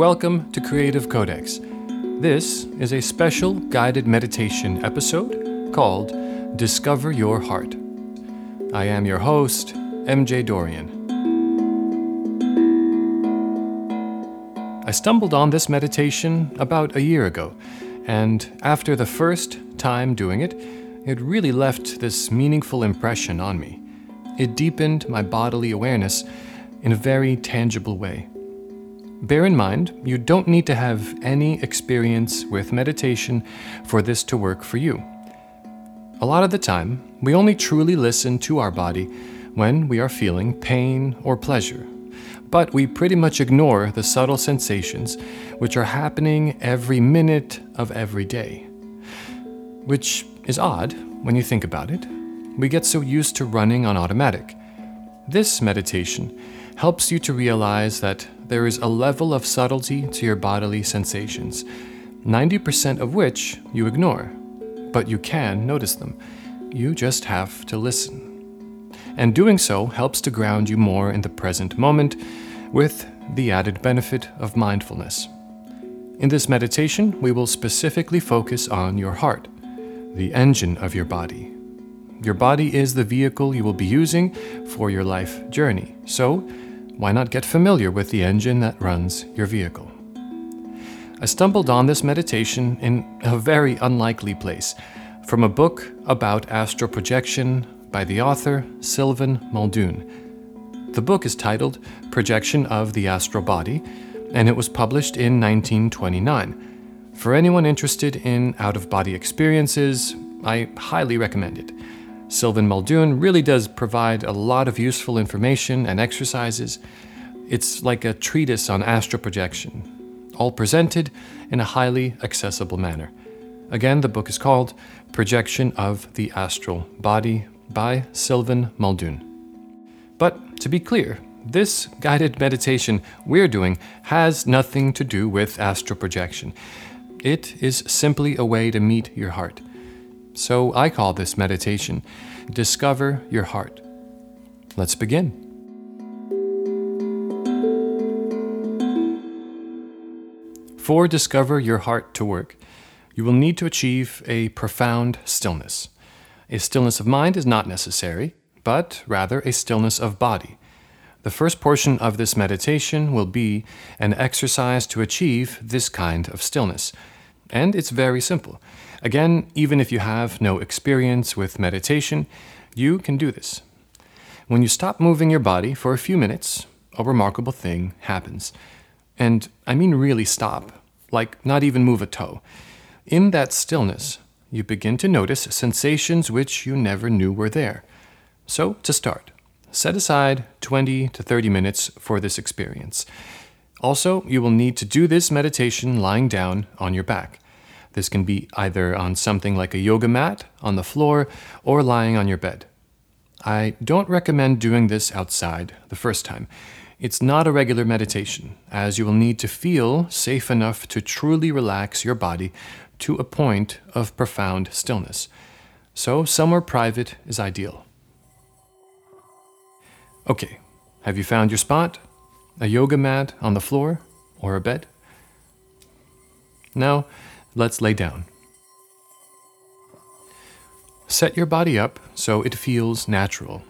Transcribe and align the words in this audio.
Welcome 0.00 0.50
to 0.52 0.62
Creative 0.62 1.06
Codex. 1.10 1.60
This 2.20 2.64
is 2.64 2.94
a 2.94 3.02
special 3.02 3.52
guided 3.52 4.06
meditation 4.06 4.82
episode 4.82 5.74
called 5.74 6.56
Discover 6.56 7.12
Your 7.12 7.38
Heart. 7.38 7.74
I 8.72 8.86
am 8.86 9.04
your 9.04 9.18
host, 9.18 9.74
MJ 9.74 10.42
Dorian. 10.42 10.88
I 14.86 14.90
stumbled 14.90 15.34
on 15.34 15.50
this 15.50 15.68
meditation 15.68 16.56
about 16.58 16.96
a 16.96 17.02
year 17.02 17.26
ago, 17.26 17.54
and 18.06 18.58
after 18.62 18.96
the 18.96 19.04
first 19.04 19.58
time 19.76 20.14
doing 20.14 20.40
it, 20.40 20.54
it 21.04 21.20
really 21.20 21.52
left 21.52 22.00
this 22.00 22.30
meaningful 22.30 22.82
impression 22.84 23.38
on 23.38 23.60
me. 23.60 23.82
It 24.38 24.56
deepened 24.56 25.06
my 25.10 25.20
bodily 25.20 25.72
awareness 25.72 26.24
in 26.80 26.90
a 26.90 26.96
very 26.96 27.36
tangible 27.36 27.98
way. 27.98 28.30
Bear 29.22 29.44
in 29.44 29.54
mind, 29.54 30.00
you 30.02 30.16
don't 30.16 30.48
need 30.48 30.66
to 30.66 30.74
have 30.74 31.14
any 31.22 31.62
experience 31.62 32.46
with 32.46 32.72
meditation 32.72 33.44
for 33.84 34.00
this 34.00 34.24
to 34.24 34.36
work 34.36 34.62
for 34.62 34.78
you. 34.78 35.02
A 36.22 36.26
lot 36.26 36.42
of 36.42 36.50
the 36.50 36.58
time, 36.58 37.18
we 37.20 37.34
only 37.34 37.54
truly 37.54 37.96
listen 37.96 38.38
to 38.40 38.58
our 38.58 38.70
body 38.70 39.04
when 39.54 39.88
we 39.88 40.00
are 40.00 40.08
feeling 40.08 40.58
pain 40.58 41.16
or 41.22 41.36
pleasure. 41.36 41.86
But 42.48 42.72
we 42.72 42.86
pretty 42.86 43.14
much 43.14 43.42
ignore 43.42 43.90
the 43.90 44.02
subtle 44.02 44.38
sensations 44.38 45.18
which 45.58 45.76
are 45.76 45.84
happening 45.84 46.56
every 46.62 46.98
minute 46.98 47.60
of 47.74 47.92
every 47.92 48.24
day. 48.24 48.66
Which 49.84 50.24
is 50.44 50.58
odd 50.58 50.94
when 51.22 51.36
you 51.36 51.42
think 51.42 51.62
about 51.62 51.90
it. 51.90 52.06
We 52.56 52.70
get 52.70 52.86
so 52.86 53.02
used 53.02 53.36
to 53.36 53.44
running 53.44 53.84
on 53.84 53.98
automatic. 53.98 54.56
This 55.28 55.60
meditation 55.60 56.40
helps 56.76 57.12
you 57.12 57.18
to 57.18 57.34
realize 57.34 58.00
that 58.00 58.26
there 58.50 58.66
is 58.66 58.78
a 58.78 58.86
level 58.88 59.32
of 59.32 59.46
subtlety 59.46 60.08
to 60.08 60.26
your 60.26 60.34
bodily 60.34 60.82
sensations, 60.82 61.64
90% 62.26 62.98
of 62.98 63.14
which 63.14 63.60
you 63.72 63.86
ignore, 63.86 64.32
but 64.92 65.06
you 65.06 65.18
can 65.18 65.68
notice 65.68 65.94
them. 65.94 66.18
You 66.72 66.92
just 66.92 67.26
have 67.26 67.64
to 67.66 67.78
listen. 67.78 68.92
And 69.16 69.36
doing 69.36 69.56
so 69.56 69.86
helps 69.86 70.20
to 70.22 70.32
ground 70.32 70.68
you 70.68 70.76
more 70.76 71.12
in 71.12 71.20
the 71.20 71.28
present 71.28 71.78
moment 71.78 72.16
with 72.72 73.06
the 73.36 73.52
added 73.52 73.80
benefit 73.82 74.28
of 74.40 74.56
mindfulness. 74.56 75.28
In 76.18 76.28
this 76.28 76.48
meditation, 76.48 77.20
we 77.20 77.30
will 77.30 77.46
specifically 77.46 78.18
focus 78.18 78.66
on 78.66 78.98
your 78.98 79.12
heart, 79.12 79.46
the 80.14 80.34
engine 80.34 80.76
of 80.78 80.92
your 80.92 81.04
body. 81.04 81.54
Your 82.20 82.34
body 82.34 82.74
is 82.74 82.94
the 82.94 83.04
vehicle 83.04 83.54
you 83.54 83.62
will 83.62 83.74
be 83.74 83.86
using 83.86 84.34
for 84.66 84.90
your 84.90 85.04
life 85.04 85.48
journey. 85.50 85.94
So, 86.04 86.44
why 87.00 87.12
not 87.12 87.30
get 87.30 87.46
familiar 87.46 87.90
with 87.90 88.10
the 88.10 88.22
engine 88.22 88.60
that 88.60 88.78
runs 88.78 89.24
your 89.34 89.46
vehicle? 89.46 89.90
I 91.18 91.24
stumbled 91.24 91.70
on 91.70 91.86
this 91.86 92.04
meditation 92.04 92.76
in 92.80 93.18
a 93.22 93.38
very 93.38 93.76
unlikely 93.76 94.34
place 94.34 94.74
from 95.26 95.42
a 95.42 95.48
book 95.48 95.90
about 96.04 96.50
astral 96.50 96.90
projection 96.90 97.66
by 97.90 98.04
the 98.04 98.20
author 98.20 98.66
Sylvan 98.80 99.40
Muldoon. 99.50 100.92
The 100.92 101.00
book 101.00 101.24
is 101.24 101.34
titled 101.34 101.78
Projection 102.10 102.66
of 102.66 102.92
the 102.92 103.08
Astral 103.08 103.44
Body, 103.44 103.82
and 104.34 104.46
it 104.46 104.56
was 104.56 104.68
published 104.68 105.16
in 105.16 105.40
1929. 105.40 107.12
For 107.14 107.32
anyone 107.32 107.64
interested 107.64 108.16
in 108.16 108.54
out 108.58 108.76
of 108.76 108.90
body 108.90 109.14
experiences, 109.14 110.14
I 110.44 110.68
highly 110.76 111.16
recommend 111.16 111.58
it. 111.58 111.72
Sylvan 112.30 112.68
Muldoon 112.68 113.18
really 113.18 113.42
does 113.42 113.66
provide 113.66 114.22
a 114.22 114.30
lot 114.30 114.68
of 114.68 114.78
useful 114.78 115.18
information 115.18 115.84
and 115.84 115.98
exercises. 115.98 116.78
It's 117.48 117.82
like 117.82 118.04
a 118.04 118.14
treatise 118.14 118.70
on 118.70 118.84
astral 118.84 119.20
projection, 119.20 120.30
all 120.36 120.52
presented 120.52 121.10
in 121.50 121.58
a 121.58 121.64
highly 121.64 122.14
accessible 122.22 122.78
manner. 122.78 123.10
Again, 123.72 124.00
the 124.00 124.08
book 124.08 124.28
is 124.28 124.38
called 124.38 124.74
Projection 125.12 125.72
of 125.72 126.14
the 126.14 126.32
Astral 126.36 126.86
Body 127.00 127.46
by 127.68 128.04
Sylvan 128.12 128.70
Muldoon. 128.78 129.26
But 130.16 130.60
to 130.60 130.68
be 130.68 130.78
clear, 130.78 131.18
this 131.44 131.88
guided 131.98 132.38
meditation 132.38 133.02
we're 133.26 133.48
doing 133.48 133.76
has 134.04 134.46
nothing 134.46 134.92
to 134.92 135.02
do 135.02 135.28
with 135.28 135.58
astral 135.58 135.98
projection. 135.98 136.52
It 137.24 137.60
is 137.60 137.82
simply 137.88 138.36
a 138.36 138.44
way 138.44 138.70
to 138.70 138.78
meet 138.78 139.16
your 139.16 139.30
heart. 139.30 139.60
So 140.40 140.72
I 140.74 140.88
call 140.88 141.12
this 141.12 141.36
meditation 141.36 142.02
Discover 142.50 143.22
Your 143.28 143.44
Heart. 143.44 143.82
Let's 144.74 144.94
begin. 144.94 145.32
For 150.78 151.06
Discover 151.06 151.60
Your 151.60 151.76
Heart 151.76 152.14
to 152.14 152.24
work, 152.24 152.56
you 153.14 153.22
will 153.22 153.34
need 153.34 153.58
to 153.58 153.66
achieve 153.66 154.22
a 154.26 154.48
profound 154.50 155.18
stillness. 155.26 155.90
A 156.48 156.58
stillness 156.58 157.00
of 157.00 157.06
mind 157.06 157.36
is 157.36 157.44
not 157.44 157.68
necessary, 157.68 158.34
but 158.64 159.04
rather 159.06 159.40
a 159.40 159.52
stillness 159.52 160.00
of 160.00 160.18
body. 160.18 160.56
The 161.22 161.30
first 161.30 161.60
portion 161.60 161.98
of 161.98 162.16
this 162.16 162.34
meditation 162.34 163.12
will 163.12 163.26
be 163.26 163.66
an 163.98 164.14
exercise 164.14 164.86
to 164.86 165.02
achieve 165.02 165.58
this 165.60 165.90
kind 165.90 166.30
of 166.30 166.40
stillness. 166.40 166.94
And 167.52 167.74
it's 167.74 167.90
very 167.90 168.20
simple. 168.20 168.60
Again, 169.02 169.50
even 169.54 169.80
if 169.80 169.90
you 169.90 169.98
have 169.98 170.40
no 170.40 170.58
experience 170.58 171.36
with 171.36 171.58
meditation, 171.58 172.26
you 172.74 172.98
can 172.98 173.16
do 173.16 173.32
this. 173.32 173.62
When 174.46 174.62
you 174.62 174.68
stop 174.68 175.00
moving 175.00 175.30
your 175.30 175.40
body 175.40 175.74
for 175.74 175.92
a 175.92 175.98
few 175.98 176.16
minutes, 176.16 176.66
a 176.98 177.04
remarkable 177.04 177.52
thing 177.52 177.94
happens. 178.00 178.52
And 179.18 179.48
I 179.66 179.74
mean 179.74 179.94
really 179.94 180.24
stop, 180.24 180.72
like 181.10 181.44
not 181.44 181.62
even 181.62 181.84
move 181.84 182.02
a 182.02 182.06
toe. 182.06 182.40
In 183.06 183.30
that 183.30 183.52
stillness, 183.52 184.18
you 184.50 184.64
begin 184.64 184.96
to 184.98 185.08
notice 185.08 185.42
sensations 185.42 186.30
which 186.30 186.66
you 186.66 186.76
never 186.76 187.08
knew 187.08 187.32
were 187.32 187.50
there. 187.50 187.84
So, 188.46 188.74
to 188.82 188.92
start, 188.92 189.30
set 189.70 189.94
aside 189.94 190.44
20 190.60 191.08
to 191.08 191.22
30 191.22 191.48
minutes 191.48 191.90
for 191.98 192.18
this 192.18 192.38
experience. 192.38 193.06
Also, 193.80 194.22
you 194.26 194.42
will 194.42 194.50
need 194.50 194.76
to 194.76 194.84
do 194.84 195.06
this 195.06 195.30
meditation 195.30 196.00
lying 196.00 196.28
down 196.28 196.66
on 196.78 196.92
your 196.92 197.04
back. 197.04 197.40
This 197.92 198.08
can 198.08 198.24
be 198.24 198.48
either 198.54 198.94
on 198.96 199.16
something 199.16 199.56
like 199.56 199.74
a 199.74 199.78
yoga 199.78 200.06
mat, 200.06 200.44
on 200.62 200.76
the 200.76 200.84
floor, 200.84 201.28
or 201.64 201.82
lying 201.82 202.16
on 202.16 202.28
your 202.28 202.36
bed. 202.36 202.66
I 203.44 203.74
don't 203.82 204.08
recommend 204.08 204.60
doing 204.60 204.86
this 204.86 205.12
outside 205.12 205.74
the 205.88 205.96
first 205.96 206.24
time. 206.24 206.46
It's 206.98 207.22
not 207.22 207.46
a 207.46 207.52
regular 207.52 207.86
meditation, 207.86 208.56
as 208.70 208.98
you 208.98 209.06
will 209.06 209.14
need 209.14 209.38
to 209.38 209.48
feel 209.48 210.08
safe 210.10 210.50
enough 210.50 210.86
to 210.88 211.00
truly 211.00 211.50
relax 211.50 212.04
your 212.04 212.14
body 212.14 212.52
to 212.98 213.14
a 213.16 213.24
point 213.24 213.80
of 213.94 214.14
profound 214.16 214.68
stillness. 214.70 215.28
So, 215.94 216.24
somewhere 216.24 216.60
private 216.60 217.16
is 217.26 217.40
ideal. 217.40 217.86
Okay, 220.28 220.58
have 221.02 221.16
you 221.16 221.24
found 221.24 221.50
your 221.50 221.58
spot? 221.58 221.98
A 222.60 222.66
yoga 222.66 222.96
mat 222.96 223.34
on 223.40 223.54
the 223.54 223.60
floor 223.60 224.00
or 224.38 224.54
a 224.54 224.60
bed? 224.60 224.86
Now, 226.74 227.06
Let's 227.54 227.80
lay 227.80 227.94
down. 227.94 228.24
Set 231.08 231.36
your 231.36 231.46
body 231.46 231.78
up 231.78 231.98
so 232.14 232.42
it 232.42 232.54
feels 232.54 233.08
natural. 233.08 233.62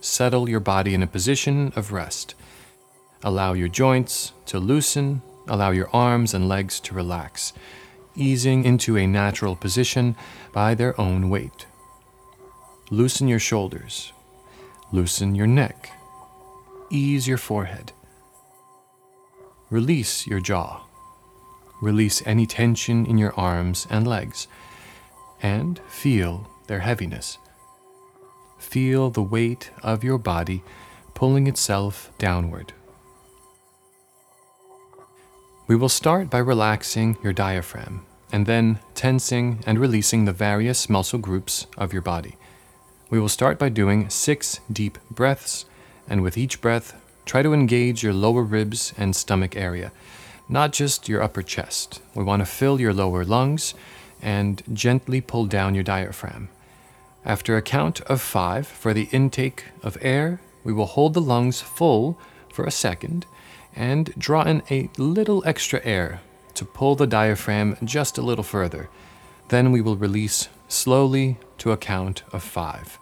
Settle 0.00 0.48
your 0.48 0.60
body 0.60 0.94
in 0.94 1.02
a 1.02 1.06
position 1.06 1.72
of 1.76 1.92
rest. 1.92 2.34
Allow 3.22 3.52
your 3.52 3.68
joints 3.68 4.32
to 4.46 4.58
loosen, 4.58 5.20
allow 5.46 5.70
your 5.70 5.90
arms 5.92 6.32
and 6.32 6.48
legs 6.48 6.80
to 6.80 6.94
relax, 6.94 7.52
easing 8.14 8.64
into 8.64 8.96
a 8.96 9.06
natural 9.06 9.54
position 9.54 10.16
by 10.52 10.74
their 10.74 10.98
own 10.98 11.28
weight. 11.28 11.66
Loosen 12.90 13.28
your 13.28 13.38
shoulders, 13.38 14.12
loosen 14.92 15.34
your 15.34 15.46
neck, 15.46 15.90
ease 16.88 17.28
your 17.28 17.38
forehead. 17.38 17.92
Release 19.70 20.26
your 20.26 20.40
jaw. 20.40 20.84
Release 21.80 22.22
any 22.24 22.46
tension 22.46 23.04
in 23.04 23.18
your 23.18 23.34
arms 23.38 23.86
and 23.90 24.06
legs 24.06 24.48
and 25.42 25.80
feel 25.88 26.48
their 26.66 26.80
heaviness. 26.80 27.38
Feel 28.58 29.10
the 29.10 29.22
weight 29.22 29.70
of 29.82 30.02
your 30.02 30.18
body 30.18 30.62
pulling 31.14 31.46
itself 31.46 32.10
downward. 32.18 32.72
We 35.66 35.76
will 35.76 35.88
start 35.88 36.30
by 36.30 36.38
relaxing 36.38 37.18
your 37.22 37.32
diaphragm 37.32 38.06
and 38.32 38.46
then 38.46 38.78
tensing 38.94 39.62
and 39.66 39.78
releasing 39.78 40.24
the 40.24 40.32
various 40.32 40.88
muscle 40.88 41.18
groups 41.18 41.66
of 41.76 41.92
your 41.92 42.02
body. 42.02 42.36
We 43.10 43.20
will 43.20 43.28
start 43.28 43.58
by 43.58 43.68
doing 43.68 44.10
six 44.10 44.60
deep 44.72 44.98
breaths, 45.10 45.64
and 46.08 46.22
with 46.22 46.36
each 46.36 46.60
breath, 46.60 47.00
try 47.26 47.42
to 47.42 47.52
engage 47.52 48.02
your 48.02 48.14
lower 48.14 48.42
ribs 48.42 48.94
and 48.96 49.14
stomach 49.14 49.54
area 49.54 49.92
not 50.48 50.72
just 50.72 51.08
your 51.08 51.22
upper 51.22 51.42
chest. 51.42 52.00
We 52.14 52.24
want 52.24 52.40
to 52.40 52.46
fill 52.46 52.80
your 52.80 52.92
lower 52.92 53.24
lungs 53.24 53.74
and 54.22 54.62
gently 54.72 55.20
pull 55.20 55.46
down 55.46 55.74
your 55.74 55.84
diaphragm. 55.84 56.48
After 57.24 57.56
a 57.56 57.62
count 57.62 58.00
of 58.02 58.20
five 58.20 58.66
for 58.66 58.94
the 58.94 59.08
intake 59.10 59.64
of 59.82 59.98
air, 60.00 60.40
we 60.62 60.72
will 60.72 60.86
hold 60.86 61.14
the 61.14 61.20
lungs 61.20 61.60
full 61.60 62.18
for 62.52 62.64
a 62.64 62.70
second 62.70 63.26
and 63.74 64.14
draw 64.16 64.42
in 64.42 64.62
a 64.70 64.88
little 64.96 65.42
extra 65.46 65.84
air 65.84 66.20
to 66.54 66.64
pull 66.64 66.94
the 66.94 67.06
diaphragm 67.06 67.76
just 67.84 68.16
a 68.16 68.22
little 68.22 68.44
further. 68.44 68.88
Then 69.48 69.72
we 69.72 69.80
will 69.80 69.96
release 69.96 70.48
slowly 70.68 71.38
to 71.58 71.72
a 71.72 71.76
count 71.76 72.22
of 72.32 72.42
five. 72.42 72.98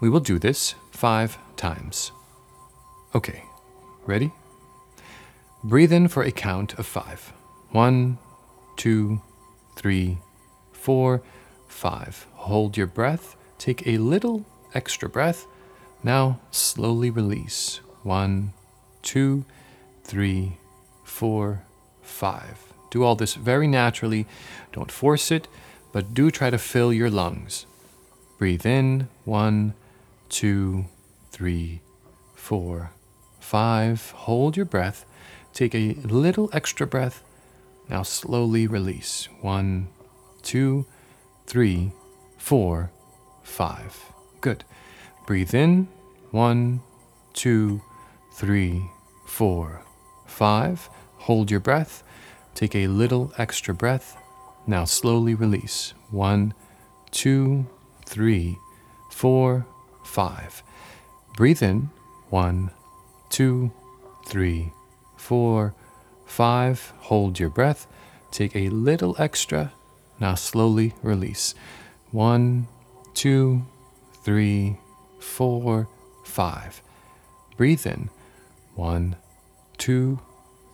We 0.00 0.10
will 0.10 0.20
do 0.20 0.38
this 0.38 0.74
five 0.90 1.38
times. 1.56 2.12
Okay, 3.14 3.44
ready? 4.06 4.32
Breathe 5.62 5.92
in 5.92 6.08
for 6.08 6.22
a 6.22 6.32
count 6.32 6.78
of 6.78 6.86
five. 6.86 7.32
One, 7.70 8.16
two, 8.76 9.20
three, 9.76 10.18
four, 10.72 11.22
five. 11.68 12.26
Hold 12.34 12.76
your 12.76 12.86
breath. 12.86 13.36
Take 13.58 13.86
a 13.86 13.98
little 13.98 14.46
extra 14.74 15.10
breath. 15.10 15.46
Now 16.02 16.40
slowly 16.50 17.10
release. 17.10 17.80
One, 18.02 18.54
two, 19.02 19.44
three, 20.04 20.56
four, 21.04 21.64
five. 22.00 22.72
Do 22.90 23.04
all 23.04 23.14
this 23.14 23.34
very 23.34 23.68
naturally. 23.68 24.26
Don't 24.72 24.90
force 24.90 25.30
it, 25.30 25.48
but 25.92 26.14
do 26.14 26.30
try 26.30 26.48
to 26.48 26.58
fill 26.58 26.92
your 26.92 27.10
lungs. 27.10 27.66
Breathe 28.38 28.64
in. 28.64 29.08
One, 29.24 29.74
two, 30.28 30.86
three, 31.30 31.82
four, 32.34 32.90
five. 33.52 34.12
Hold 34.12 34.56
your 34.56 34.64
breath. 34.64 35.04
Take 35.52 35.74
a 35.74 35.92
little 36.04 36.48
extra 36.54 36.86
breath. 36.86 37.22
Now 37.86 38.02
slowly 38.02 38.66
release. 38.66 39.28
One, 39.42 39.88
two, 40.40 40.86
three, 41.46 41.92
four, 42.38 42.90
five. 43.42 43.94
Good. 44.40 44.64
Breathe 45.26 45.52
in. 45.54 45.88
One, 46.30 46.80
two, 47.34 47.82
three, 48.32 48.88
four, 49.26 49.82
five. 50.24 50.88
Hold 51.28 51.50
your 51.50 51.60
breath. 51.60 52.02
Take 52.54 52.74
a 52.74 52.86
little 52.86 53.34
extra 53.36 53.74
breath. 53.74 54.16
Now 54.66 54.86
slowly 54.86 55.34
release. 55.34 55.92
One, 56.10 56.54
two, 57.10 57.66
three, 58.06 58.56
four, 59.10 59.66
five. 60.06 60.62
Breathe 61.36 61.62
in. 61.62 61.90
One, 62.30 62.70
two, 63.32 63.72
three, 64.26 64.72
four, 65.16 65.74
five. 66.26 66.92
Hold 66.98 67.40
your 67.40 67.48
breath. 67.48 67.86
Take 68.30 68.54
a 68.54 68.68
little 68.68 69.16
extra. 69.18 69.72
Now 70.20 70.34
slowly 70.34 70.94
release. 71.02 71.54
One, 72.10 72.68
two, 73.14 73.64
three, 74.22 74.76
four, 75.18 75.88
five. 76.24 76.82
Breathe 77.56 77.86
in. 77.86 78.10
One, 78.74 79.16
two, 79.78 80.20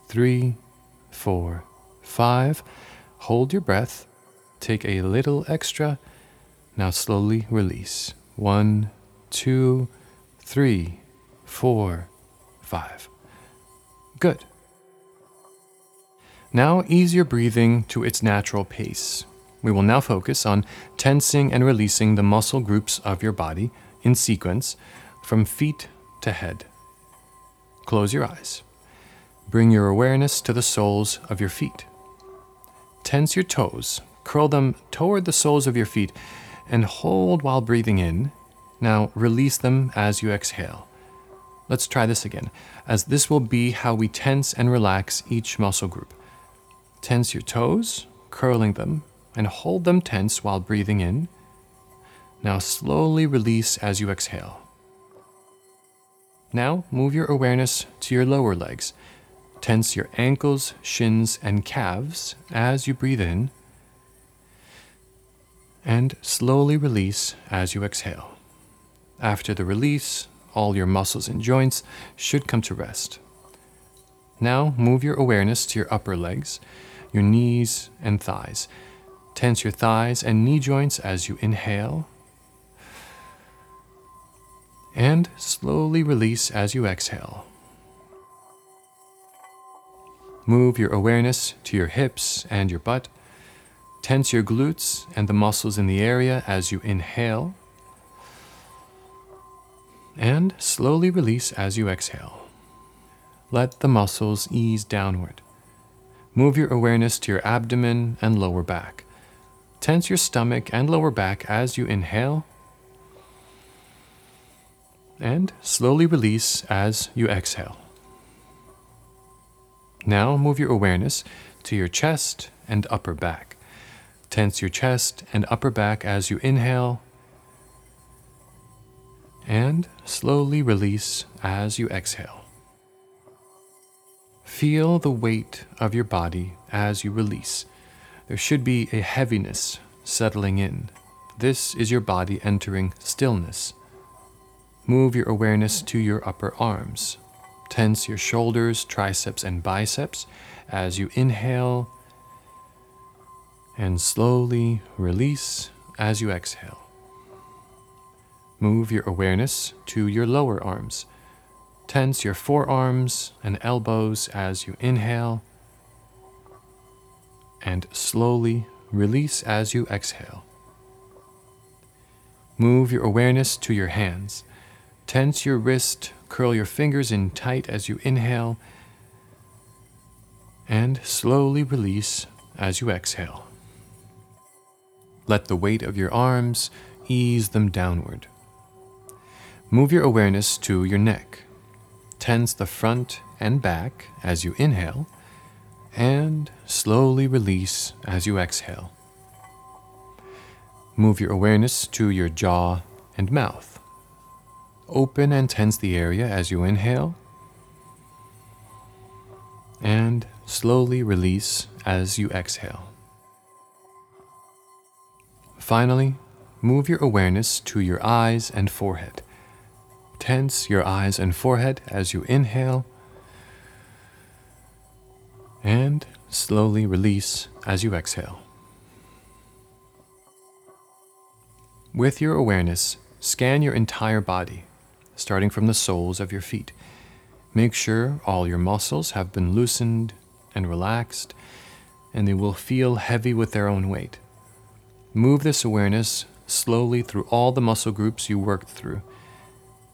three, 0.07 0.55
four, 1.11 1.63
five. 2.01 2.61
Hold 3.19 3.53
your 3.53 3.61
breath. 3.61 4.05
Take 4.59 4.83
a 4.83 5.01
little 5.01 5.45
extra. 5.47 5.97
Now 6.75 6.89
slowly 6.89 7.47
release. 7.49 8.13
One, 8.35 8.89
two, 9.29 9.87
three, 10.41 10.99
four, 11.45 12.09
five. 12.69 13.09
Good. 14.19 14.45
Now 16.53 16.83
ease 16.87 17.15
your 17.15 17.25
breathing 17.25 17.83
to 17.85 18.03
its 18.03 18.21
natural 18.21 18.63
pace. 18.63 19.25
We 19.63 19.71
will 19.71 19.81
now 19.81 20.01
focus 20.01 20.45
on 20.45 20.65
tensing 20.95 21.51
and 21.51 21.65
releasing 21.65 22.15
the 22.15 22.23
muscle 22.23 22.59
groups 22.59 22.99
of 22.99 23.23
your 23.23 23.31
body 23.31 23.71
in 24.03 24.13
sequence 24.15 24.77
from 25.23 25.45
feet 25.45 25.89
to 26.21 26.31
head. 26.31 26.65
Close 27.85 28.13
your 28.13 28.25
eyes. 28.25 28.61
Bring 29.49 29.71
your 29.71 29.87
awareness 29.87 30.41
to 30.41 30.53
the 30.53 30.61
soles 30.61 31.19
of 31.29 31.39
your 31.39 31.49
feet. 31.49 31.85
Tense 33.03 33.35
your 33.35 33.43
toes, 33.43 34.01
curl 34.23 34.47
them 34.47 34.75
toward 34.91 35.25
the 35.25 35.33
soles 35.33 35.65
of 35.65 35.75
your 35.75 35.87
feet, 35.87 36.11
and 36.69 36.85
hold 36.85 37.41
while 37.41 37.61
breathing 37.61 37.97
in. 37.97 38.31
Now 38.79 39.11
release 39.15 39.57
them 39.57 39.91
as 39.95 40.21
you 40.21 40.31
exhale. 40.31 40.88
Let's 41.69 41.87
try 41.87 42.07
this 42.07 42.25
again, 42.25 42.49
as 42.87 43.05
this 43.05 43.29
will 43.29 43.39
be 43.39 43.71
how 43.71 43.93
we 43.93 44.07
tense 44.07 44.53
and 44.53 44.71
relax 44.71 45.23
each 45.29 45.59
muscle 45.59 45.87
group. 45.87 46.13
Tense 47.01 47.33
your 47.33 47.43
toes, 47.43 48.07
curling 48.31 48.73
them, 48.73 49.03
and 49.35 49.45
hold 49.45 49.83
them 49.83 50.01
tense 50.01 50.43
while 50.43 50.59
breathing 50.59 50.99
in. 50.99 51.27
Now 52.41 52.57
slowly 52.57 53.27
release 53.27 53.77
as 53.77 53.99
you 53.99 54.09
exhale. 54.09 54.61
Now 56.51 56.85
move 56.89 57.13
your 57.13 57.25
awareness 57.25 57.85
to 57.99 58.15
your 58.15 58.25
lower 58.25 58.55
legs. 58.55 58.93
Tense 59.61 59.95
your 59.95 60.09
ankles, 60.17 60.73
shins, 60.81 61.37
and 61.43 61.63
calves 61.63 62.33
as 62.49 62.87
you 62.87 62.95
breathe 62.95 63.21
in. 63.21 63.51
And 65.85 66.15
slowly 66.21 66.77
release 66.77 67.35
as 67.51 67.75
you 67.75 67.83
exhale. 67.83 68.37
After 69.21 69.53
the 69.53 69.65
release, 69.65 70.27
all 70.53 70.75
your 70.75 70.85
muscles 70.85 71.27
and 71.27 71.41
joints 71.41 71.83
should 72.15 72.47
come 72.47 72.61
to 72.61 72.73
rest. 72.73 73.19
Now 74.39 74.73
move 74.77 75.03
your 75.03 75.15
awareness 75.15 75.65
to 75.67 75.79
your 75.79 75.93
upper 75.93 76.15
legs, 76.15 76.59
your 77.11 77.23
knees 77.23 77.89
and 78.01 78.21
thighs. 78.21 78.67
Tense 79.35 79.63
your 79.63 79.71
thighs 79.71 80.23
and 80.23 80.45
knee 80.45 80.59
joints 80.59 80.99
as 80.99 81.27
you 81.27 81.37
inhale. 81.41 82.07
And 84.95 85.29
slowly 85.37 86.03
release 86.03 86.51
as 86.51 86.73
you 86.73 86.85
exhale. 86.85 87.45
Move 90.45 90.79
your 90.79 90.91
awareness 90.91 91.53
to 91.65 91.77
your 91.77 91.87
hips 91.87 92.45
and 92.49 92.71
your 92.71 92.79
butt. 92.79 93.07
Tense 94.01 94.33
your 94.33 94.43
glutes 94.43 95.05
and 95.15 95.27
the 95.27 95.33
muscles 95.33 95.77
in 95.77 95.85
the 95.85 96.01
area 96.01 96.43
as 96.47 96.71
you 96.71 96.81
inhale 96.83 97.53
and 100.19 100.53
slowly 100.57 101.09
release 101.09 101.53
as 101.53 101.77
you 101.77 101.87
exhale. 101.87 102.45
Let 103.51 103.79
the 103.79 103.87
muscles 103.87 104.47
ease 104.51 104.83
downward. 104.83 105.41
Move 106.35 106.57
your 106.57 106.67
awareness 106.67 107.17
to 107.19 107.31
your 107.31 107.47
abdomen 107.47 108.17
and 108.21 108.37
lower 108.37 108.61
back. 108.61 109.05
Tense 109.79 110.09
your 110.09 110.17
stomach 110.17 110.69
and 110.73 110.89
lower 110.89 111.09
back 111.09 111.49
as 111.49 111.77
you 111.77 111.85
inhale, 111.85 112.45
and 115.19 115.51
slowly 115.61 116.05
release 116.05 116.65
as 116.65 117.09
you 117.15 117.27
exhale. 117.27 117.77
Now 120.05 120.37
move 120.37 120.59
your 120.59 120.71
awareness 120.71 121.23
to 121.63 121.75
your 121.75 121.87
chest 121.87 122.49
and 122.67 122.85
upper 122.89 123.13
back. 123.13 123.55
Tense 124.29 124.61
your 124.61 124.69
chest 124.69 125.23
and 125.33 125.45
upper 125.49 125.71
back 125.71 126.03
as 126.03 126.29
you 126.29 126.39
inhale 126.43 127.01
and 129.47 129.87
slowly 130.05 130.61
release 130.61 131.25
as 131.43 131.79
you 131.79 131.87
exhale. 131.89 132.45
Feel 134.43 134.99
the 134.99 135.11
weight 135.11 135.65
of 135.79 135.95
your 135.95 136.03
body 136.03 136.53
as 136.71 137.03
you 137.03 137.11
release. 137.11 137.65
There 138.27 138.37
should 138.37 138.63
be 138.63 138.89
a 138.91 138.99
heaviness 138.99 139.79
settling 140.03 140.57
in. 140.57 140.89
This 141.37 141.75
is 141.75 141.89
your 141.91 142.01
body 142.01 142.39
entering 142.43 142.93
stillness. 142.99 143.73
Move 144.85 145.15
your 145.15 145.29
awareness 145.29 145.81
to 145.83 145.99
your 145.99 146.27
upper 146.27 146.53
arms. 146.55 147.17
Tense 147.69 148.09
your 148.09 148.17
shoulders, 148.17 148.83
triceps, 148.83 149.43
and 149.43 149.63
biceps 149.63 150.25
as 150.67 150.99
you 150.99 151.09
inhale 151.13 151.89
and 153.77 154.01
slowly 154.01 154.81
release 154.97 155.69
as 155.97 156.19
you 156.19 156.31
exhale. 156.31 156.88
Move 158.59 158.91
your 158.91 159.03
awareness 159.03 159.73
to 159.85 160.07
your 160.07 160.27
lower 160.27 160.61
arms. 160.63 161.05
Tense 161.87 162.23
your 162.23 162.33
forearms 162.33 163.31
and 163.43 163.57
elbows 163.61 164.27
as 164.29 164.67
you 164.67 164.75
inhale, 164.79 165.41
and 167.61 167.87
slowly 167.91 168.65
release 168.91 169.41
as 169.43 169.73
you 169.73 169.85
exhale. 169.87 170.43
Move 172.57 172.91
your 172.91 173.03
awareness 173.03 173.55
to 173.57 173.73
your 173.73 173.87
hands. 173.87 174.43
Tense 175.07 175.45
your 175.45 175.57
wrist, 175.57 176.11
curl 176.27 176.53
your 176.53 176.65
fingers 176.65 177.11
in 177.11 177.29
tight 177.31 177.69
as 177.69 177.87
you 177.87 177.99
inhale, 178.03 178.59
and 180.67 180.99
slowly 181.03 181.63
release 181.63 182.27
as 182.57 182.81
you 182.81 182.89
exhale. 182.89 183.47
Let 185.25 185.45
the 185.45 185.55
weight 185.55 185.81
of 185.81 185.97
your 185.97 186.13
arms 186.13 186.69
ease 187.07 187.49
them 187.49 187.71
downward. 187.71 188.27
Move 189.71 189.91
your 189.91 190.03
awareness 190.03 190.57
to 190.57 190.83
your 190.83 190.97
neck. 190.97 191.43
Tense 192.17 192.53
the 192.53 192.65
front 192.65 193.21
and 193.39 193.61
back 193.61 194.07
as 194.23 194.43
you 194.43 194.55
inhale, 194.57 195.07
and 195.95 196.49
slowly 196.65 197.27
release 197.27 197.93
as 198.05 198.25
you 198.25 198.39
exhale. 198.39 198.91
Move 200.95 201.21
your 201.21 201.31
awareness 201.31 201.85
to 201.87 202.09
your 202.09 202.29
jaw 202.29 202.81
and 203.15 203.31
mouth. 203.31 203.79
Open 204.87 205.31
and 205.31 205.47
tense 205.47 205.77
the 205.77 205.95
area 205.95 206.25
as 206.25 206.49
you 206.49 206.63
inhale, 206.63 207.13
and 209.81 210.25
slowly 210.47 211.03
release 211.03 211.67
as 211.85 212.17
you 212.17 212.27
exhale. 212.31 212.89
Finally, 215.59 216.15
move 216.59 216.89
your 216.89 216.97
awareness 217.03 217.59
to 217.59 217.79
your 217.79 218.03
eyes 218.03 218.49
and 218.49 218.71
forehead. 218.71 219.21
Tense 220.19 220.69
your 220.69 220.85
eyes 220.85 221.17
and 221.17 221.35
forehead 221.35 221.81
as 221.87 222.13
you 222.13 222.23
inhale, 222.27 222.85
and 225.63 226.05
slowly 226.29 226.85
release 226.85 227.47
as 227.65 227.83
you 227.83 227.95
exhale. 227.95 228.39
With 231.93 232.21
your 232.21 232.35
awareness, 232.35 232.97
scan 233.19 233.61
your 233.61 233.73
entire 233.73 234.21
body, 234.21 234.65
starting 235.15 235.49
from 235.49 235.67
the 235.67 235.73
soles 235.73 236.19
of 236.19 236.31
your 236.31 236.41
feet. 236.41 236.71
Make 237.53 237.73
sure 237.73 238.21
all 238.25 238.47
your 238.47 238.59
muscles 238.59 239.11
have 239.11 239.31
been 239.31 239.53
loosened 239.53 240.13
and 240.53 240.69
relaxed, 240.69 241.33
and 242.13 242.27
they 242.27 242.33
will 242.33 242.53
feel 242.53 242.95
heavy 242.95 243.33
with 243.33 243.51
their 243.53 243.67
own 243.67 243.89
weight. 243.89 244.19
Move 245.13 245.41
this 245.43 245.65
awareness 245.65 246.25
slowly 246.45 247.01
through 247.01 247.27
all 247.29 247.51
the 247.51 247.61
muscle 247.61 247.91
groups 247.91 248.29
you 248.29 248.37
worked 248.37 248.69
through. 248.69 249.01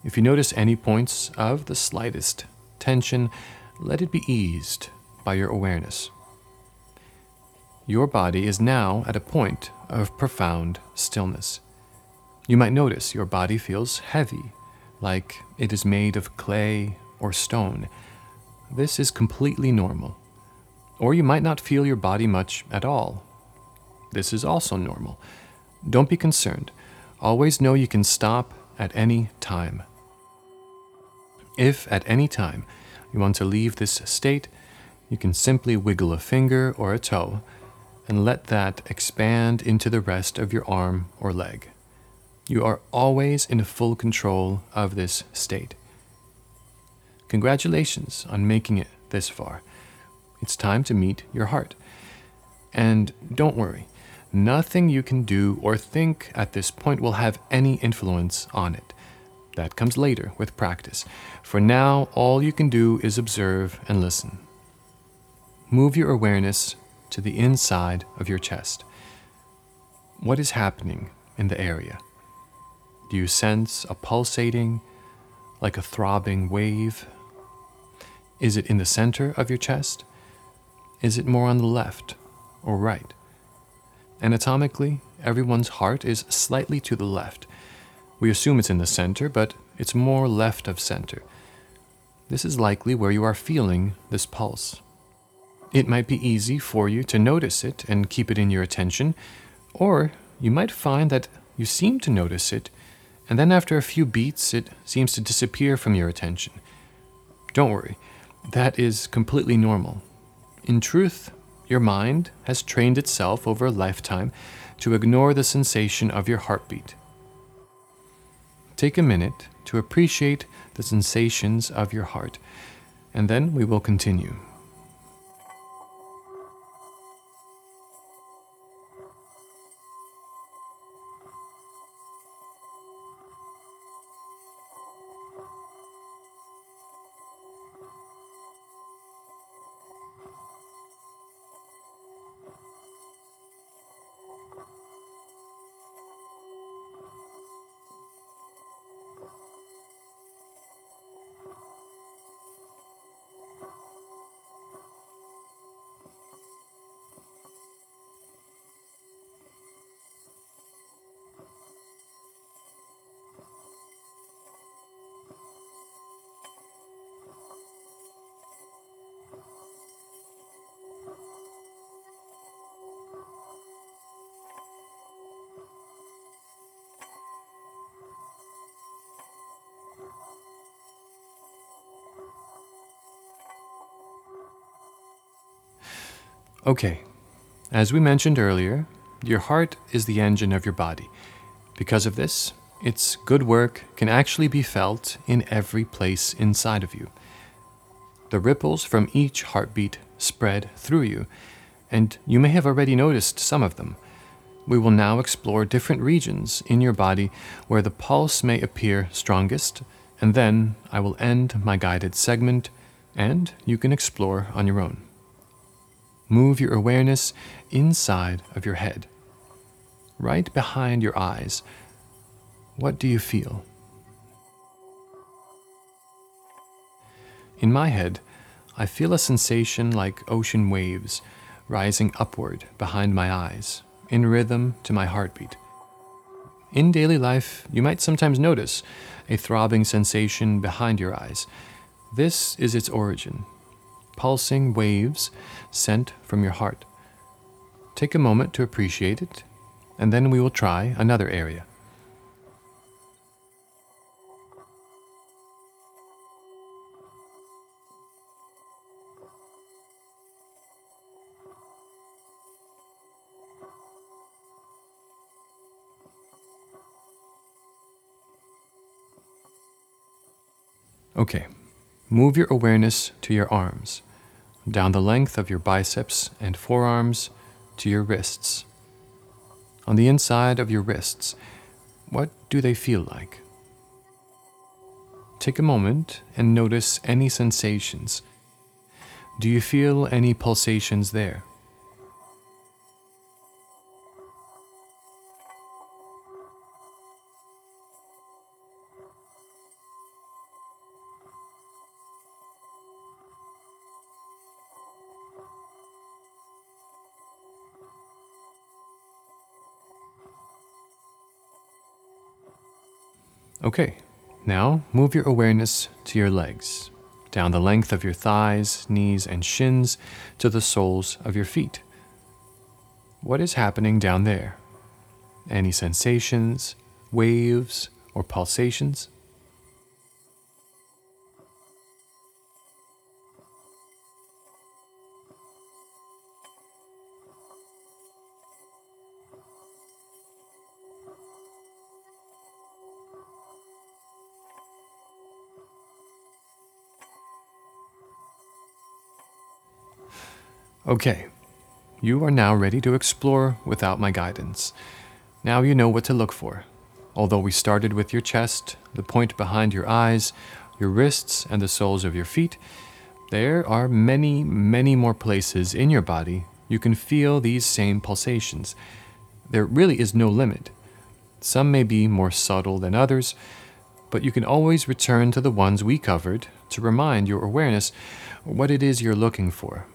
If 0.06 0.16
you 0.16 0.22
notice 0.22 0.54
any 0.56 0.76
points 0.76 1.32
of 1.36 1.66
the 1.66 1.74
slightest 1.74 2.46
tension, 2.78 3.32
let 3.80 4.04
it 4.04 4.12
be 4.12 4.22
eased 4.28 4.90
by 5.26 5.34
your 5.34 5.50
awareness. 5.50 6.12
Your 7.88 8.06
body 8.06 8.46
is 8.46 8.62
now 8.62 9.04
at 9.08 9.16
a 9.16 9.20
point 9.20 9.72
of 9.90 10.16
profound 10.16 10.80
stillness. 10.94 11.60
You 12.48 12.56
might 12.56 12.72
notice 12.72 13.16
your 13.16 13.26
body 13.26 13.58
feels 13.58 13.98
heavy, 13.98 14.54
like 15.02 15.40
it 15.58 15.74
is 15.74 15.84
made 15.84 16.16
of 16.16 16.38
clay 16.38 17.00
or 17.20 17.34
stone. 17.34 17.90
This 18.72 19.00
is 19.00 19.10
completely 19.10 19.72
normal. 19.72 20.18
Or 21.00 21.16
you 21.16 21.24
might 21.24 21.44
not 21.44 21.60
feel 21.60 21.84
your 21.84 21.96
body 21.96 22.28
much 22.28 22.64
at 22.72 22.86
all. 22.86 23.24
This 24.12 24.34
is 24.34 24.46
also 24.46 24.78
normal. 24.78 25.20
Don't 25.90 26.10
be 26.10 26.16
concerned. 26.16 26.72
Always 27.20 27.60
know 27.60 27.74
you 27.74 27.88
can 27.88 28.04
stop 28.04 28.54
at 28.78 28.96
any 28.96 29.32
time. 29.40 29.82
If 31.58 31.92
at 31.92 32.04
any 32.06 32.28
time 32.28 32.66
you 33.14 33.20
want 33.20 33.36
to 33.38 33.46
leave 33.46 33.76
this 33.76 34.02
state, 34.06 34.48
you 35.10 35.18
can 35.18 35.34
simply 35.34 35.78
wiggle 35.78 36.12
a 36.12 36.18
finger 36.18 36.74
or 36.78 36.94
a 36.94 37.00
toe 37.00 37.42
and 38.08 38.26
let 38.26 38.46
that 38.46 38.82
expand 38.90 39.62
into 39.62 39.90
the 39.90 40.02
rest 40.02 40.38
of 40.38 40.54
your 40.54 40.70
arm 40.70 41.08
or 41.20 41.34
leg. 41.34 41.70
You 42.48 42.64
are 42.64 42.82
always 42.92 43.46
in 43.46 43.64
full 43.64 43.96
control 43.96 44.62
of 44.74 44.96
this 44.96 45.24
state. 45.34 45.74
Congratulations 47.28 48.26
on 48.30 48.48
making 48.48 48.78
it 48.78 48.88
this 49.10 49.30
far. 49.30 49.62
It's 50.42 50.56
time 50.56 50.84
to 50.86 50.94
meet 50.94 51.24
your 51.34 51.48
heart. 51.48 51.74
And 52.74 53.14
don't 53.34 53.56
worry, 53.56 53.88
nothing 54.32 54.90
you 54.90 55.02
can 55.02 55.24
do 55.24 55.58
or 55.62 55.78
think 55.78 56.32
at 56.36 56.54
this 56.54 56.70
point 56.70 57.00
will 57.00 57.14
have 57.14 57.40
any 57.50 57.76
influence 57.76 58.48
on 58.54 58.76
it. 58.76 58.94
That 59.56 59.76
comes 59.76 59.98
later 59.98 60.34
with 60.38 60.58
practice. 60.58 61.06
For 61.42 61.60
now, 61.60 62.10
all 62.14 62.44
you 62.44 62.52
can 62.52 62.70
do 62.70 63.00
is 63.04 63.18
observe 63.18 63.80
and 63.88 64.02
listen. 64.02 64.38
Move 65.72 65.98
your 65.98 66.12
awareness 66.12 66.76
to 67.12 67.22
the 67.22 67.38
inside 67.38 68.06
of 68.20 68.30
your 68.30 68.40
chest. 68.40 68.84
What 70.20 70.40
is 70.40 70.52
happening 70.52 71.10
in 71.38 71.48
the 71.48 71.60
area? 71.60 71.98
Do 73.10 73.18
you 73.18 73.28
sense 73.28 73.86
a 73.90 73.96
pulsating, 73.96 74.82
like 75.62 75.78
a 75.78 75.82
throbbing 75.82 76.50
wave? 76.50 77.08
Is 78.40 78.58
it 78.58 78.68
in 78.68 78.78
the 78.78 78.86
center 78.86 79.34
of 79.38 79.50
your 79.50 79.58
chest? 79.58 80.04
Is 81.02 81.18
it 81.18 81.26
more 81.26 81.48
on 81.48 81.58
the 81.58 81.66
left 81.66 82.16
or 82.64 82.78
right? 82.78 83.14
Anatomically, 84.22 85.02
everyone's 85.24 85.68
heart 85.68 86.04
is 86.04 86.26
slightly 86.30 86.80
to 86.82 86.96
the 86.96 87.06
left. 87.06 87.48
We 88.26 88.32
assume 88.32 88.58
it's 88.58 88.72
in 88.72 88.80
the 88.80 88.88
center, 88.88 89.30
but 89.30 89.54
it's 89.78 89.94
more 89.94 90.28
left 90.28 90.68
of 90.68 90.80
center. 90.80 91.22
This 92.28 92.44
is 92.44 92.60
likely 92.60 92.96
where 92.96 93.12
you 93.12 93.24
are 93.24 93.36
feeling 93.36 93.94
this 94.10 94.26
pulse. 94.26 94.82
It 95.72 95.88
might 95.88 96.08
be 96.08 96.28
easy 96.28 96.58
for 96.58 96.90
you 96.90 97.04
to 97.04 97.20
notice 97.20 97.64
it 97.64 97.86
and 97.88 98.10
keep 98.10 98.32
it 98.32 98.40
in 98.40 98.50
your 98.50 98.64
attention, 98.64 99.14
or 99.76 100.12
you 100.42 100.50
might 100.50 100.72
find 100.72 101.12
that 101.12 101.28
you 101.56 101.68
seem 101.68 102.00
to 102.00 102.10
notice 102.10 102.52
it, 102.52 102.72
and 103.30 103.38
then 103.38 103.52
after 103.52 103.78
a 103.78 103.84
few 103.84 104.08
beats, 104.08 104.56
it 104.56 104.72
seems 104.86 105.14
to 105.14 105.22
disappear 105.22 105.78
from 105.78 105.94
your 105.94 106.10
attention. 106.10 106.54
Don't 107.54 107.70
worry, 107.70 107.96
that 108.54 108.80
is 108.80 109.06
completely 109.06 109.56
normal. 109.56 110.02
In 110.64 110.82
truth, 110.82 111.30
your 111.68 111.80
mind 111.80 112.32
has 112.46 112.64
trained 112.64 112.98
itself 112.98 113.48
over 113.48 113.68
a 113.68 113.82
lifetime 113.86 114.32
to 114.80 114.96
ignore 114.96 115.36
the 115.36 115.44
sensation 115.44 116.10
of 116.10 116.28
your 116.28 116.40
heartbeat. 116.40 116.96
Take 118.76 118.98
a 118.98 119.04
minute 119.04 119.48
to 119.66 119.78
appreciate 119.78 120.46
the 120.74 120.84
sensations 120.84 121.72
of 121.72 121.94
your 121.94 122.04
heart, 122.04 122.40
and 123.14 123.30
then 123.30 123.54
we 123.54 123.64
will 123.64 123.80
continue. 123.80 124.36
Okay, 186.68 187.02
as 187.72 187.94
we 187.94 188.00
mentioned 188.00 188.40
earlier, 188.40 188.88
your 189.24 189.38
heart 189.38 189.76
is 189.92 190.08
the 190.08 190.20
engine 190.20 190.52
of 190.52 190.66
your 190.66 190.74
body. 190.74 191.08
Because 191.78 192.08
of 192.08 192.16
this, 192.16 192.54
its 192.82 193.18
good 193.18 193.44
work 193.44 193.84
can 193.96 194.10
actually 194.10 194.48
be 194.48 194.64
felt 194.64 195.18
in 195.28 195.46
every 195.52 195.86
place 195.86 196.34
inside 196.34 196.84
of 196.84 196.96
you. 196.96 197.12
The 198.32 198.40
ripples 198.40 198.84
from 198.84 199.12
each 199.14 199.44
heartbeat 199.44 200.00
spread 200.18 200.72
through 200.76 201.04
you, 201.04 201.28
and 201.92 202.18
you 202.26 202.40
may 202.40 202.50
have 202.50 202.66
already 202.66 202.96
noticed 202.96 203.40
some 203.40 203.62
of 203.62 203.76
them. 203.76 203.96
We 204.66 204.80
will 204.80 204.90
now 204.90 205.20
explore 205.20 205.66
different 205.66 206.02
regions 206.02 206.64
in 206.66 206.82
your 206.82 206.94
body 206.94 207.30
where 207.68 207.84
the 207.84 207.92
pulse 207.92 208.44
may 208.44 208.60
appear 208.60 209.08
strongest, 209.12 209.84
and 210.20 210.34
then 210.34 210.78
I 210.92 211.00
will 211.00 211.16
end 211.20 211.64
my 211.64 211.78
guided 211.78 212.16
segment, 212.16 212.72
and 213.16 213.54
you 213.66 213.78
can 213.78 213.94
explore 213.94 214.48
on 214.56 214.66
your 214.66 214.80
own. 214.80 215.05
Move 216.30 216.60
your 216.60 216.74
awareness 216.74 217.34
inside 217.70 218.42
of 218.56 218.66
your 218.66 218.76
head, 218.76 219.08
right 220.18 220.52
behind 220.54 221.04
your 221.04 221.18
eyes. 221.18 221.62
What 222.78 222.98
do 222.98 223.08
you 223.08 223.20
feel? 223.20 223.64
In 227.60 227.72
my 227.72 227.90
head, 227.90 228.20
I 228.78 228.86
feel 228.86 229.14
a 229.14 229.20
sensation 229.20 229.92
like 229.92 230.30
ocean 230.30 230.70
waves 230.70 231.22
rising 231.68 232.12
upward 232.20 232.66
behind 232.78 233.16
my 233.16 233.32
eyes, 233.32 233.84
in 234.10 234.26
rhythm 234.26 234.76
to 234.84 234.94
my 234.94 235.06
heartbeat. 235.06 235.56
In 236.74 236.92
daily 236.92 237.18
life, 237.18 237.68
you 237.72 237.82
might 237.82 238.02
sometimes 238.02 238.38
notice 238.38 238.84
a 239.30 239.38
throbbing 239.38 239.84
sensation 239.84 240.60
behind 240.60 241.00
your 241.00 241.16
eyes. 241.20 241.48
This 242.16 242.58
is 242.60 242.76
its 242.76 242.90
origin 242.90 243.46
pulsing 244.16 244.74
waves 244.74 245.32
sent 245.72 246.14
from 246.22 246.44
your 246.44 246.54
heart. 246.54 246.86
Take 247.96 248.16
a 248.16 248.20
moment 248.20 248.54
to 248.54 248.64
appreciate 248.64 249.22
it, 249.22 249.44
and 249.98 250.12
then 250.12 250.30
we 250.30 250.40
will 250.40 250.50
try 250.50 250.96
another 250.98 251.30
area. 251.30 251.66
Okay, 271.18 271.48
move 272.10 272.36
your 272.36 272.48
awareness 272.52 273.12
to 273.22 273.34
your 273.34 273.52
arms 273.52 274.02
down 274.70 274.92
the 274.92 275.02
length 275.02 275.38
of 275.38 275.50
your 275.50 275.60
biceps 275.60 276.32
and 276.40 276.58
forearms 276.58 277.30
to 277.78 277.90
your 277.90 278.04
wrists. 278.04 278.66
On 279.88 279.96
the 279.96 280.08
inside 280.08 280.60
of 280.60 280.72
your 280.72 280.82
wrists, 280.82 281.36
what 282.10 282.30
do 282.50 282.62
they 282.62 282.74
feel 282.74 283.08
like? 283.12 283.40
Take 285.40 285.60
a 285.60 285.64
moment 285.64 286.22
and 286.36 286.54
notice 286.54 287.00
any 287.04 287.30
sensations. 287.30 288.22
Do 289.40 289.50
you 289.50 289.62
feel 289.62 290.08
any 290.08 290.34
pulsations 290.34 291.12
there? 291.12 291.44
Okay, 313.78 313.98
now 314.46 314.86
move 314.94 315.14
your 315.14 315.28
awareness 315.28 315.90
to 316.06 316.18
your 316.18 316.30
legs, 316.30 316.92
down 317.30 317.52
the 317.52 317.60
length 317.60 317.92
of 317.92 318.06
your 318.06 318.14
thighs, 318.14 318.90
knees, 318.90 319.28
and 319.28 319.44
shins 319.44 319.98
to 320.38 320.48
the 320.48 320.62
soles 320.62 321.18
of 321.26 321.36
your 321.36 321.44
feet. 321.44 321.82
What 323.20 323.42
is 323.42 323.56
happening 323.56 324.00
down 324.00 324.24
there? 324.24 324.56
Any 325.50 325.74
sensations, 325.74 326.78
waves, 327.12 327.90
or 328.14 328.24
pulsations? 328.24 329.10
Okay, 350.88 351.26
you 352.00 352.24
are 352.24 352.30
now 352.30 352.54
ready 352.54 352.80
to 352.82 352.94
explore 352.94 353.58
without 353.66 354.00
my 354.00 354.12
guidance. 354.12 354.72
Now 355.44 355.64
you 355.64 355.74
know 355.74 355.90
what 355.90 356.04
to 356.04 356.14
look 356.14 356.32
for. 356.32 356.64
Although 357.16 357.40
we 357.40 357.50
started 357.50 357.94
with 357.94 358.14
your 358.14 358.22
chest, 358.22 358.76
the 358.94 359.02
point 359.02 359.36
behind 359.36 359.74
your 359.74 359.90
eyes, 359.90 360.32
your 360.80 360.90
wrists, 360.90 361.48
and 361.50 361.60
the 361.60 361.68
soles 361.68 362.06
of 362.06 362.14
your 362.14 362.24
feet, 362.24 362.60
there 363.32 363.68
are 363.68 363.88
many, 363.88 364.44
many 364.44 364.96
more 364.96 365.16
places 365.16 365.74
in 365.74 365.90
your 365.90 366.04
body 366.04 366.46
you 366.68 366.78
can 366.78 366.94
feel 366.94 367.40
these 367.40 367.66
same 367.66 368.00
pulsations. 368.00 368.76
There 369.50 369.66
really 369.66 370.00
is 370.00 370.14
no 370.14 370.30
limit. 370.30 370.70
Some 371.42 371.72
may 371.72 371.82
be 371.82 372.08
more 372.08 372.30
subtle 372.30 372.78
than 372.78 372.94
others, 372.94 373.34
but 374.12 374.24
you 374.24 374.32
can 374.32 374.46
always 374.46 374.88
return 374.88 375.32
to 375.32 375.42
the 375.42 375.50
ones 375.50 375.84
we 375.84 375.98
covered 375.98 376.46
to 376.70 376.82
remind 376.82 377.28
your 377.28 377.44
awareness 377.44 377.92
what 378.44 378.70
it 378.70 378.84
is 378.84 379.02
you're 379.02 379.16
looking 379.16 379.50
for. 379.50 379.88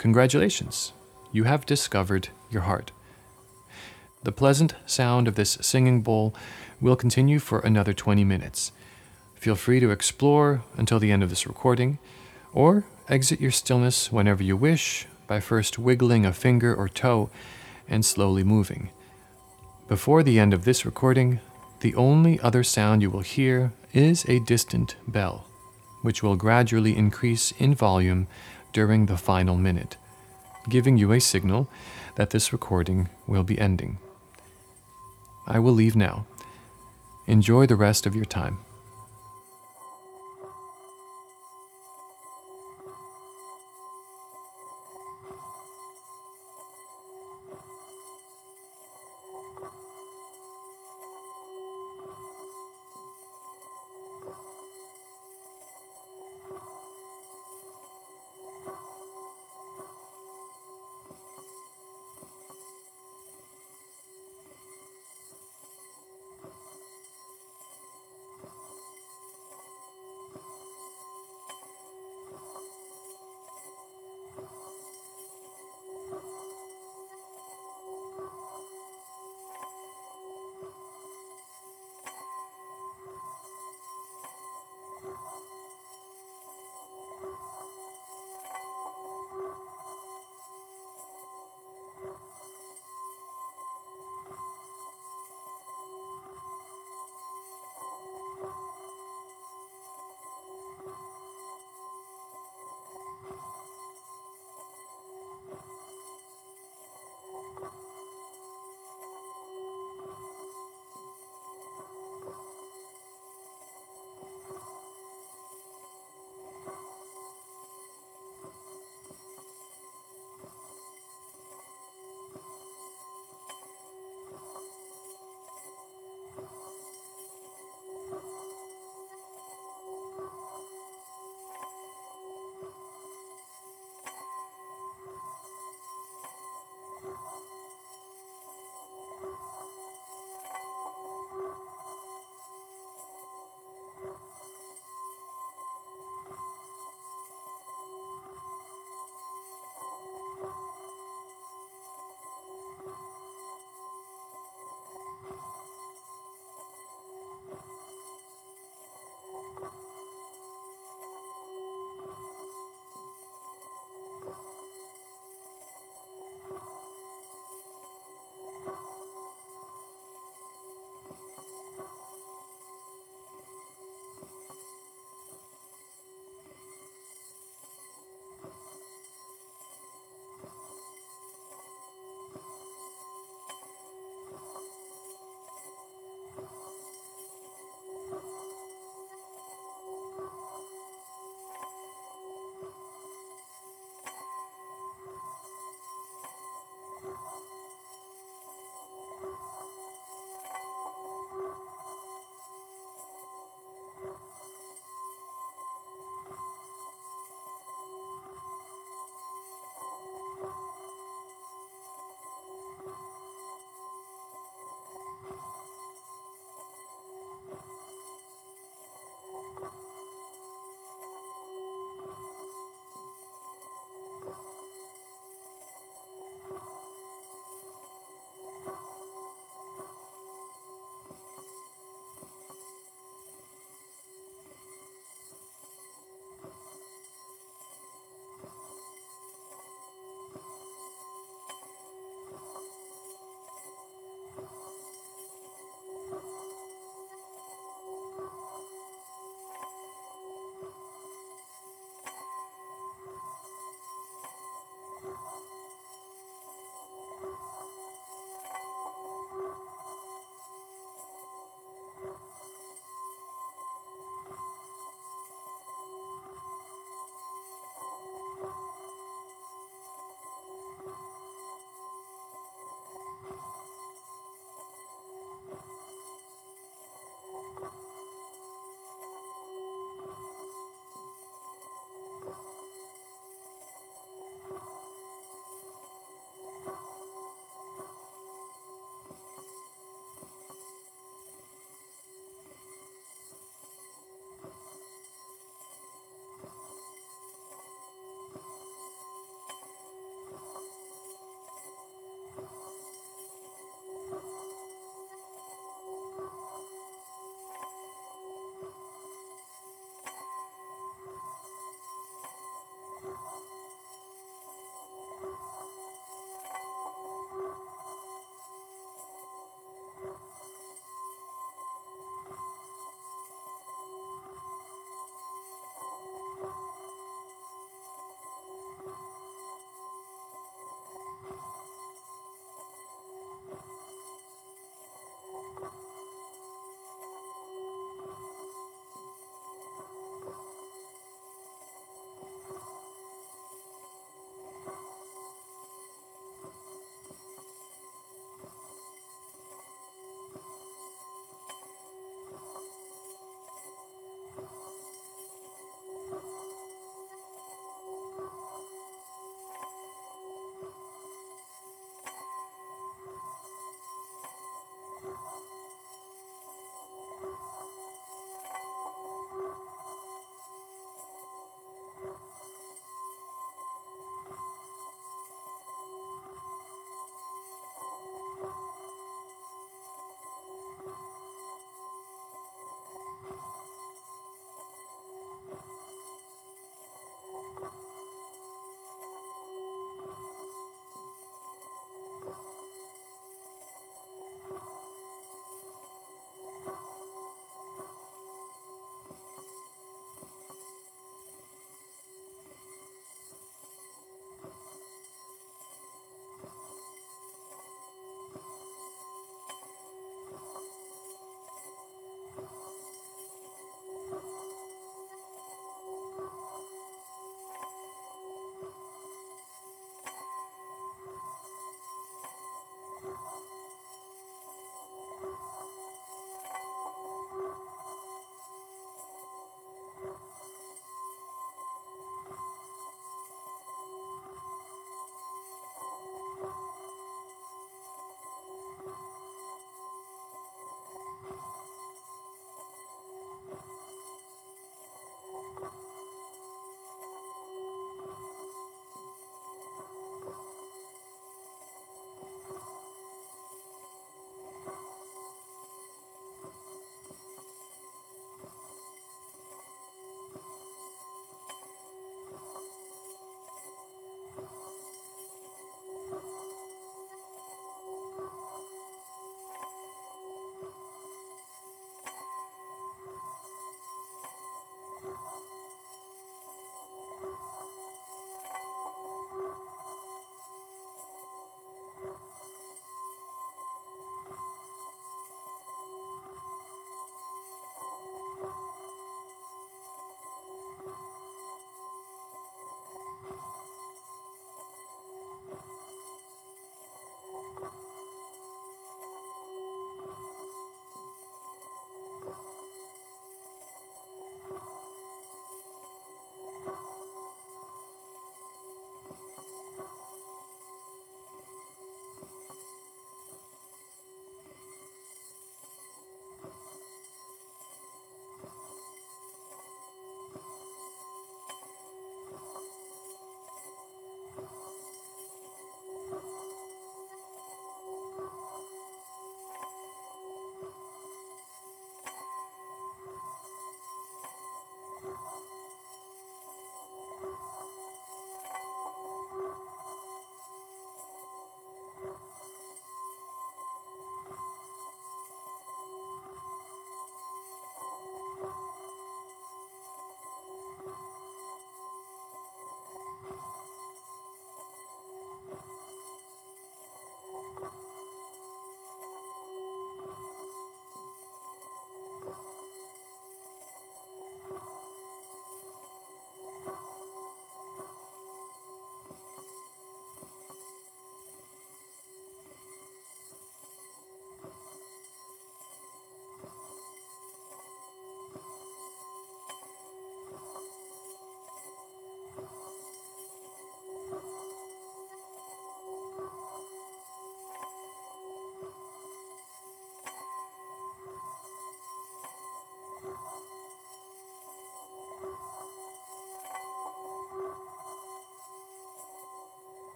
Congratulations, 0.00 0.94
you 1.30 1.44
have 1.44 1.66
discovered 1.66 2.30
your 2.50 2.62
heart. 2.62 2.90
The 4.22 4.32
pleasant 4.32 4.74
sound 4.86 5.28
of 5.28 5.34
this 5.34 5.58
singing 5.60 6.00
bowl 6.00 6.34
will 6.80 6.96
continue 6.96 7.38
for 7.38 7.58
another 7.58 7.92
20 7.92 8.24
minutes. 8.24 8.72
Feel 9.34 9.56
free 9.56 9.78
to 9.78 9.90
explore 9.90 10.64
until 10.78 10.98
the 10.98 11.12
end 11.12 11.22
of 11.22 11.28
this 11.28 11.46
recording, 11.46 11.98
or 12.54 12.86
exit 13.10 13.42
your 13.42 13.50
stillness 13.50 14.10
whenever 14.10 14.42
you 14.42 14.56
wish 14.56 15.06
by 15.26 15.38
first 15.38 15.78
wiggling 15.78 16.24
a 16.24 16.32
finger 16.32 16.74
or 16.74 16.88
toe 16.88 17.28
and 17.86 18.02
slowly 18.02 18.42
moving. 18.42 18.88
Before 19.86 20.22
the 20.22 20.38
end 20.38 20.54
of 20.54 20.64
this 20.64 20.86
recording, 20.86 21.40
the 21.80 21.94
only 21.94 22.40
other 22.40 22.64
sound 22.64 23.02
you 23.02 23.10
will 23.10 23.20
hear 23.20 23.74
is 23.92 24.24
a 24.30 24.40
distant 24.40 24.96
bell, 25.06 25.44
which 26.00 26.22
will 26.22 26.36
gradually 26.36 26.96
increase 26.96 27.52
in 27.58 27.74
volume 27.74 28.28
during 28.72 29.06
the 29.06 29.16
final 29.16 29.56
minute, 29.56 29.96
giving 30.68 30.96
you 30.96 31.12
a 31.12 31.20
signal 31.20 31.68
that 32.16 32.30
this 32.30 32.52
recording 32.52 33.08
will 33.26 33.44
be 33.44 33.58
ending. 33.58 33.98
I 35.46 35.58
will 35.58 35.72
leave 35.72 35.96
now. 35.96 36.26
Enjoy 37.26 37.66
the 37.66 37.76
rest 37.76 38.06
of 38.06 38.14
your 38.14 38.24
time. 38.24 38.58